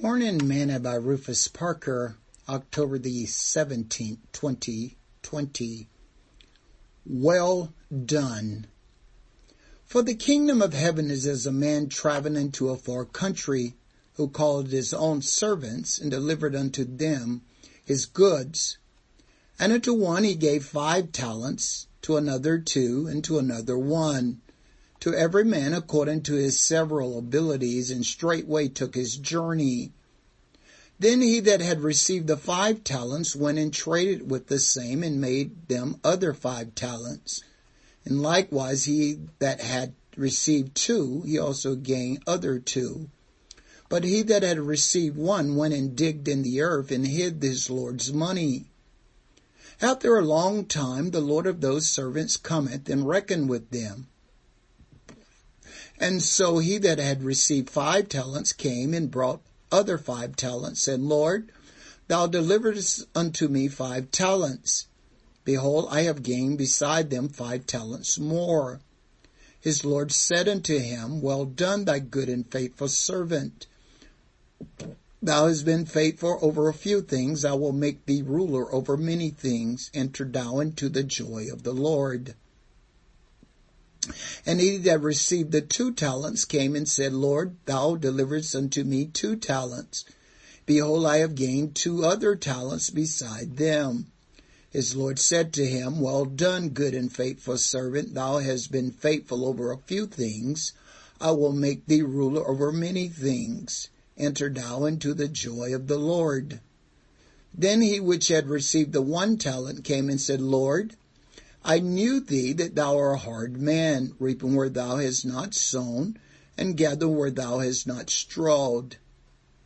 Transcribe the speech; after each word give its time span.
Morning 0.00 0.46
Manna 0.46 0.78
by 0.78 0.94
Rufus 0.94 1.48
Parker, 1.48 2.18
October 2.48 3.00
the 3.00 3.24
17th, 3.24 4.18
2020. 4.32 5.88
Well 7.04 7.74
done. 8.06 8.68
For 9.84 10.02
the 10.02 10.14
kingdom 10.14 10.62
of 10.62 10.72
heaven 10.72 11.10
is 11.10 11.26
as 11.26 11.46
a 11.46 11.52
man 11.52 11.88
traveling 11.88 12.36
into 12.36 12.68
a 12.68 12.76
far 12.76 13.06
country, 13.06 13.74
who 14.14 14.28
called 14.28 14.68
his 14.68 14.94
own 14.94 15.20
servants 15.20 15.98
and 15.98 16.12
delivered 16.12 16.54
unto 16.54 16.84
them 16.84 17.42
his 17.84 18.06
goods. 18.06 18.78
And 19.58 19.72
unto 19.72 19.92
one 19.92 20.22
he 20.22 20.36
gave 20.36 20.64
five 20.64 21.10
talents, 21.10 21.88
to 22.02 22.16
another 22.16 22.60
two, 22.60 23.08
and 23.08 23.24
to 23.24 23.40
another 23.40 23.76
one 23.76 24.42
to 25.00 25.14
every 25.14 25.44
man 25.44 25.72
according 25.72 26.22
to 26.22 26.34
his 26.34 26.58
several 26.58 27.18
abilities, 27.18 27.90
and 27.90 28.04
straightway 28.04 28.68
took 28.68 28.94
his 28.94 29.16
journey. 29.16 29.92
Then 30.98 31.20
he 31.20 31.38
that 31.40 31.60
had 31.60 31.82
received 31.82 32.26
the 32.26 32.36
five 32.36 32.82
talents 32.82 33.36
went 33.36 33.58
and 33.58 33.72
traded 33.72 34.28
with 34.28 34.48
the 34.48 34.58
same 34.58 35.04
and 35.04 35.20
made 35.20 35.68
them 35.68 36.00
other 36.02 36.34
five 36.34 36.74
talents. 36.74 37.44
And 38.04 38.20
likewise 38.20 38.84
he 38.84 39.20
that 39.38 39.60
had 39.60 39.94
received 40.16 40.74
two, 40.74 41.22
he 41.22 41.38
also 41.38 41.76
gained 41.76 42.24
other 42.26 42.58
two. 42.58 43.08
But 43.88 44.02
he 44.02 44.22
that 44.22 44.42
had 44.42 44.58
received 44.58 45.16
one 45.16 45.54
went 45.54 45.74
and 45.74 45.94
digged 45.94 46.26
in 46.26 46.42
the 46.42 46.60
earth 46.60 46.90
and 46.90 47.06
hid 47.06 47.42
his 47.42 47.70
Lord's 47.70 48.12
money. 48.12 48.66
After 49.80 50.16
a 50.16 50.24
long 50.24 50.66
time 50.66 51.12
the 51.12 51.20
Lord 51.20 51.46
of 51.46 51.60
those 51.60 51.88
servants 51.88 52.36
cometh 52.36 52.88
and 52.88 53.06
reckoned 53.06 53.48
with 53.48 53.70
them. 53.70 54.08
And 56.00 56.22
so 56.22 56.58
he 56.58 56.78
that 56.78 56.98
had 56.98 57.24
received 57.24 57.68
five 57.68 58.08
talents 58.08 58.52
came 58.52 58.94
and 58.94 59.10
brought 59.10 59.40
other 59.72 59.98
five 59.98 60.36
talents, 60.36 60.82
said, 60.82 61.00
Lord, 61.00 61.50
thou 62.06 62.26
deliverest 62.26 63.04
unto 63.14 63.48
me 63.48 63.68
five 63.68 64.10
talents. 64.10 64.86
Behold, 65.44 65.88
I 65.90 66.02
have 66.02 66.22
gained 66.22 66.58
beside 66.58 67.10
them 67.10 67.28
five 67.28 67.66
talents 67.66 68.18
more. 68.18 68.80
His 69.60 69.84
Lord 69.84 70.12
said 70.12 70.48
unto 70.48 70.78
him, 70.78 71.20
Well 71.20 71.44
done, 71.44 71.84
thy 71.84 71.98
good 71.98 72.28
and 72.28 72.50
faithful 72.50 72.88
servant. 72.88 73.66
Thou 75.20 75.48
hast 75.48 75.64
been 75.64 75.84
faithful 75.84 76.38
over 76.40 76.68
a 76.68 76.74
few 76.74 77.00
things, 77.00 77.44
I 77.44 77.54
will 77.54 77.72
make 77.72 78.06
thee 78.06 78.22
ruler 78.22 78.72
over 78.72 78.96
many 78.96 79.30
things. 79.30 79.90
Enter 79.92 80.24
thou 80.24 80.60
into 80.60 80.88
the 80.88 81.02
joy 81.02 81.48
of 81.52 81.64
the 81.64 81.74
Lord. 81.74 82.34
And 84.46 84.60
he 84.60 84.76
that 84.78 85.02
received 85.02 85.50
the 85.50 85.60
two 85.60 85.92
talents 85.92 86.44
came 86.44 86.76
and 86.76 86.88
said, 86.88 87.12
Lord, 87.12 87.56
thou 87.64 87.96
deliverest 87.96 88.54
unto 88.54 88.84
me 88.84 89.06
two 89.06 89.34
talents. 89.34 90.04
Behold, 90.66 91.04
I 91.04 91.16
have 91.16 91.34
gained 91.34 91.74
two 91.74 92.04
other 92.04 92.36
talents 92.36 92.90
beside 92.90 93.56
them. 93.56 94.06
His 94.70 94.94
Lord 94.94 95.18
said 95.18 95.52
to 95.54 95.66
him, 95.66 95.98
Well 96.00 96.26
done, 96.26 96.68
good 96.68 96.94
and 96.94 97.12
faithful 97.12 97.58
servant. 97.58 98.14
Thou 98.14 98.38
hast 98.38 98.70
been 98.70 98.92
faithful 98.92 99.44
over 99.44 99.72
a 99.72 99.78
few 99.78 100.06
things. 100.06 100.72
I 101.20 101.32
will 101.32 101.52
make 101.52 101.86
thee 101.86 102.02
ruler 102.02 102.46
over 102.46 102.70
many 102.70 103.08
things. 103.08 103.88
Enter 104.16 104.48
thou 104.48 104.84
into 104.84 105.14
the 105.14 105.26
joy 105.26 105.74
of 105.74 105.86
the 105.86 105.98
Lord. 105.98 106.60
Then 107.52 107.80
he 107.80 107.98
which 107.98 108.28
had 108.28 108.48
received 108.48 108.92
the 108.92 109.02
one 109.02 109.38
talent 109.38 109.82
came 109.84 110.08
and 110.08 110.20
said, 110.20 110.40
Lord, 110.40 110.94
I 111.70 111.80
knew 111.80 112.20
thee 112.20 112.54
that 112.54 112.76
thou 112.76 112.96
art 112.96 113.16
a 113.16 113.18
hard 113.18 113.60
man, 113.60 114.14
reaping 114.18 114.54
where 114.54 114.70
thou 114.70 114.96
hast 114.96 115.26
not 115.26 115.52
sown, 115.52 116.18
and 116.56 116.78
gathering 116.78 117.14
where 117.14 117.30
thou 117.30 117.58
hast 117.58 117.86
not 117.86 118.08
strawed. 118.08 118.96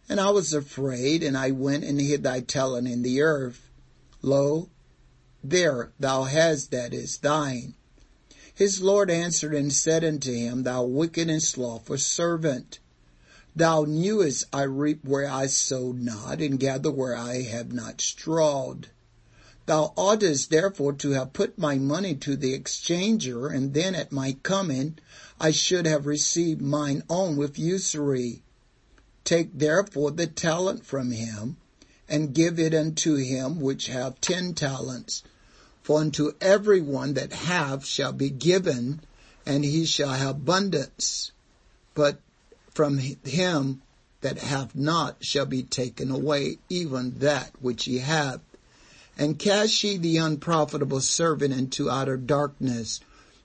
And 0.09 0.19
I 0.19 0.31
was 0.31 0.53
afraid, 0.53 1.23
and 1.23 1.39
I 1.39 1.53
went 1.53 1.85
and 1.85 2.01
hid 2.01 2.25
thy 2.25 2.41
talent 2.41 2.89
in 2.89 3.03
the 3.03 3.21
earth. 3.23 3.71
Lo, 4.21 4.69
there 5.45 5.93
thou 6.01 6.25
hast 6.25 6.73
that 6.73 6.93
is 6.93 7.19
thine. 7.19 7.77
His 8.53 8.83
Lord 8.83 9.09
answered 9.09 9.55
and 9.55 9.73
said 9.73 10.03
unto 10.03 10.33
him, 10.33 10.65
Thou 10.65 10.83
wicked 10.83 11.31
and 11.31 11.41
slothful 11.41 11.99
servant, 11.99 12.81
thou 13.55 13.85
knewest 13.85 14.47
I 14.53 14.63
reap 14.63 15.05
where 15.05 15.29
I 15.29 15.47
sowed 15.47 16.01
not, 16.01 16.41
and 16.41 16.59
gather 16.59 16.91
where 16.91 17.15
I 17.15 17.43
have 17.43 17.73
not 17.73 18.01
strawed. 18.01 18.89
Thou 19.65 19.93
oughtest 19.97 20.51
therefore 20.51 20.93
to 20.95 21.11
have 21.11 21.33
put 21.33 21.57
my 21.57 21.77
money 21.79 22.17
to 22.17 22.35
the 22.35 22.53
exchanger, 22.53 23.47
and 23.47 23.75
then 23.75 23.95
at 23.95 24.11
my 24.11 24.33
coming 24.43 24.99
I 25.39 25.53
should 25.53 25.87
have 25.87 26.05
received 26.05 26.61
mine 26.61 27.05
own 27.09 27.37
with 27.37 27.61
usury. 27.61 28.43
Take 29.23 29.57
therefore 29.57 30.11
the 30.11 30.27
talent 30.27 30.85
from 30.85 31.13
him, 31.13 31.59
and 32.09 32.35
give 32.35 32.59
it 32.59 32.75
unto 32.75 33.15
him 33.15 33.61
which 33.61 33.87
have 33.87 34.21
ten 34.21 34.53
talents. 34.55 35.23
For 35.85 36.01
unto 36.01 36.33
every 36.41 36.81
one 36.81 37.15
that 37.15 37.33
hath 37.33 37.87
shall 37.87 38.13
be 38.13 38.31
given, 38.31 39.03
and 39.47 39.65
he 39.65 39.85
shall 39.85 40.15
have 40.15 40.31
abundance. 40.39 41.31
But 41.95 42.21
from 42.75 42.99
him 42.99 43.83
that 44.23 44.39
hath 44.39 44.75
not 44.75 45.25
shall 45.25 45.47
be 45.47 45.63
taken 45.63 46.11
away 46.11 46.59
even 46.69 47.21
that 47.21 47.53
which 47.61 47.85
he 47.85 47.99
hath 47.99 48.41
and 49.23 49.39
cast 49.39 49.85
ye 49.85 49.97
the 49.97 50.17
unprofitable 50.17 51.01
servant 51.01 51.55
into 51.55 51.89
outer 51.89 52.17
darkness. 52.17 52.99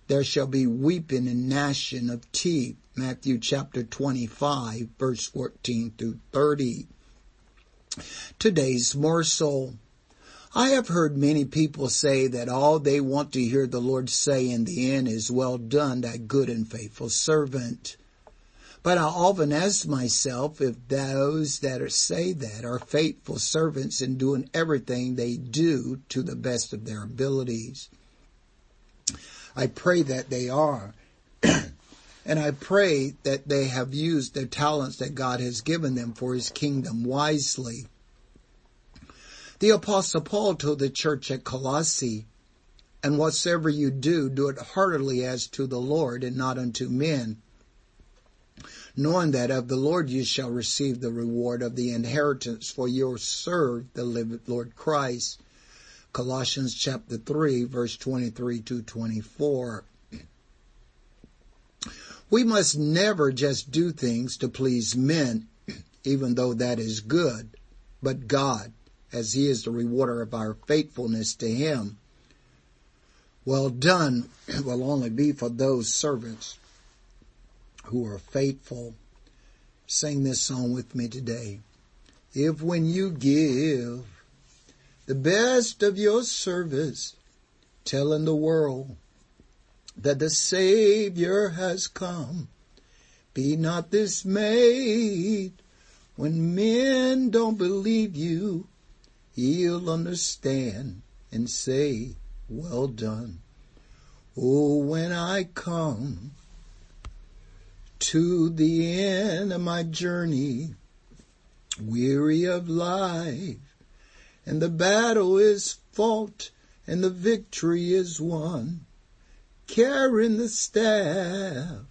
There 0.08 0.24
shall 0.24 0.48
be 0.48 0.66
weeping 0.66 1.28
and 1.28 1.48
gnashing 1.48 2.10
of 2.10 2.32
teeth. 2.32 2.78
Matthew 2.96 3.38
chapter 3.38 3.84
25 3.84 4.88
verse 4.98 5.28
14 5.28 5.94
through 5.96 6.18
30. 6.32 6.88
Today's 8.40 8.96
morsel. 8.96 9.76
I 10.56 10.70
have 10.70 10.88
heard 10.88 11.16
many 11.16 11.46
people 11.46 11.90
say 11.90 12.26
that 12.26 12.50
all 12.50 12.80
they 12.80 13.00
want 13.00 13.34
to 13.34 13.44
hear 13.44 13.68
the 13.68 13.80
Lord 13.80 14.10
say 14.10 14.50
in 14.50 14.64
the 14.64 14.92
end 14.92 15.08
is 15.08 15.30
well 15.30 15.60
done, 15.60 16.02
thy 16.02 16.18
good 16.18 16.50
and 16.50 16.68
faithful 16.68 17.10
servant. 17.10 17.98
But 18.88 18.98
I 18.98 19.04
often 19.04 19.52
ask 19.52 19.86
myself 19.86 20.62
if 20.62 20.88
those 20.88 21.60
that 21.60 21.82
are, 21.82 21.90
say 21.90 22.32
that 22.32 22.64
are 22.64 22.80
faithful 22.80 23.38
servants 23.38 24.02
in 24.02 24.18
doing 24.18 24.50
everything 24.54 25.16
they 25.16 25.36
do 25.36 26.00
to 26.08 26.24
the 26.24 26.38
best 26.38 26.72
of 26.72 26.86
their 26.86 27.04
abilities. 27.04 27.90
I 29.58 29.68
pray 29.68 30.04
that 30.04 30.30
they 30.30 30.48
are. 30.48 30.94
and 31.44 32.40
I 32.40 32.52
pray 32.52 33.16
that 33.24 33.50
they 33.50 33.66
have 33.66 33.94
used 33.94 34.34
their 34.34 34.46
talents 34.46 34.96
that 35.00 35.16
God 35.16 35.42
has 35.42 35.60
given 35.60 35.96
them 35.96 36.14
for 36.14 36.34
his 36.34 36.50
kingdom 36.50 37.04
wisely. 37.04 37.88
The 39.60 39.72
apostle 39.72 40.22
Paul 40.22 40.56
told 40.56 40.80
the 40.80 40.90
church 40.90 41.30
at 41.30 41.44
Colossae, 41.44 42.26
and 43.04 43.18
whatsoever 43.18 43.68
you 43.68 43.92
do, 43.92 44.30
do 44.30 44.48
it 44.48 44.58
heartily 44.58 45.26
as 45.26 45.46
to 45.48 45.68
the 45.68 45.82
Lord 45.82 46.24
and 46.24 46.38
not 46.38 46.58
unto 46.58 46.88
men 46.88 47.42
knowing 49.00 49.30
that 49.30 49.52
of 49.52 49.68
the 49.68 49.76
Lord 49.76 50.10
you 50.10 50.26
shall 50.26 50.50
receive 50.50 51.00
the 51.00 51.12
reward 51.12 51.62
of 51.62 51.76
the 51.76 51.92
inheritance 51.92 52.72
for 52.72 52.88
you 52.88 53.16
serve 53.18 53.86
the 53.94 54.04
Lord 54.48 54.76
Christ. 54.76 55.40
Colossians 56.14 56.74
chapter 56.74 57.18
3 57.18 57.66
verse 57.66 57.96
23 57.96 58.60
to 58.62 58.82
24. 58.82 59.84
We 62.32 62.44
must 62.44 62.76
never 62.76 63.32
just 63.32 63.70
do 63.70 63.92
things 63.92 64.36
to 64.38 64.50
please 64.50 64.96
men, 64.96 65.48
even 66.04 66.34
though 66.34 66.56
that 66.56 66.80
is 66.80 67.00
good, 67.00 67.50
but 68.02 68.28
God, 68.28 68.74
as 69.14 69.34
He 69.34 69.48
is 69.48 69.64
the 69.64 69.72
rewarder 69.72 70.24
of 70.24 70.34
our 70.34 70.56
faithfulness 70.66 71.36
to 71.36 71.48
Him. 71.48 71.98
Well 73.46 73.70
done 73.70 74.30
will 74.66 74.84
only 74.84 75.12
be 75.12 75.34
for 75.34 75.50
those 75.50 75.94
servants 75.94 76.58
who 77.88 78.06
are 78.06 78.20
faithful. 78.20 78.96
Sing 79.86 80.24
this 80.24 80.42
song 80.42 80.74
with 80.74 80.96
me 80.96 81.08
today. 81.08 81.60
If 82.34 82.62
when 82.62 82.86
you 82.86 83.12
give 83.12 84.06
the 85.06 85.16
best 85.16 85.82
of 85.84 85.98
your 85.98 86.24
service, 86.24 87.16
telling 87.86 88.26
the 88.26 88.36
world 88.36 88.98
that 89.96 90.20
the 90.20 90.30
Savior 90.30 91.50
has 91.50 91.88
come, 91.88 92.50
be 93.34 93.56
not 93.56 93.92
dismayed 93.92 95.54
when 96.16 96.54
men 96.54 97.30
don't 97.30 97.58
believe 97.58 98.16
you. 98.16 98.68
He'll 99.34 99.90
understand 99.90 101.04
and 101.32 101.50
say, 101.50 102.16
well 102.50 102.88
done. 102.88 103.40
Oh, 104.36 104.78
when 104.78 105.12
I 105.12 105.46
come 105.46 106.32
to 108.00 108.50
the 108.50 109.02
end 109.02 109.52
of 109.52 109.62
my 109.62 109.84
journey, 109.84 110.76
weary 111.82 112.44
of 112.44 112.70
life, 112.70 113.58
and 114.46 114.62
the 114.62 114.70
battle 114.70 115.38
is 115.38 115.78
fought 115.92 116.52
and 116.86 117.04
the 117.04 117.10
victory 117.10 117.94
is 117.94 118.22
won, 118.22 118.86
carrying 119.68 120.38
the 120.38 120.48
staff 120.48 121.82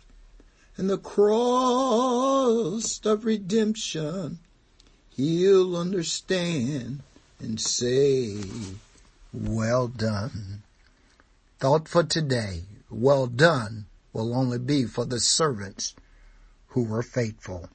and 0.77 0.89
the 0.89 0.99
cross 0.99 3.01
of 3.05 3.25
redemption. 3.25 4.39
he'll 5.11 5.77
understand 5.77 7.01
and 7.41 7.61
say, 7.61 8.39
well 9.33 9.89
done. 9.89 10.63
Thought 11.59 11.89
for 11.89 12.05
today, 12.05 12.63
well 12.91 13.27
done 13.27 13.87
will 14.17 14.35
only 14.35 14.59
be 14.59 14.87
for 14.87 15.05
the 15.05 15.21
servants 15.21 15.95
who 16.69 16.83
were 16.85 17.03
faithful. 17.03 17.69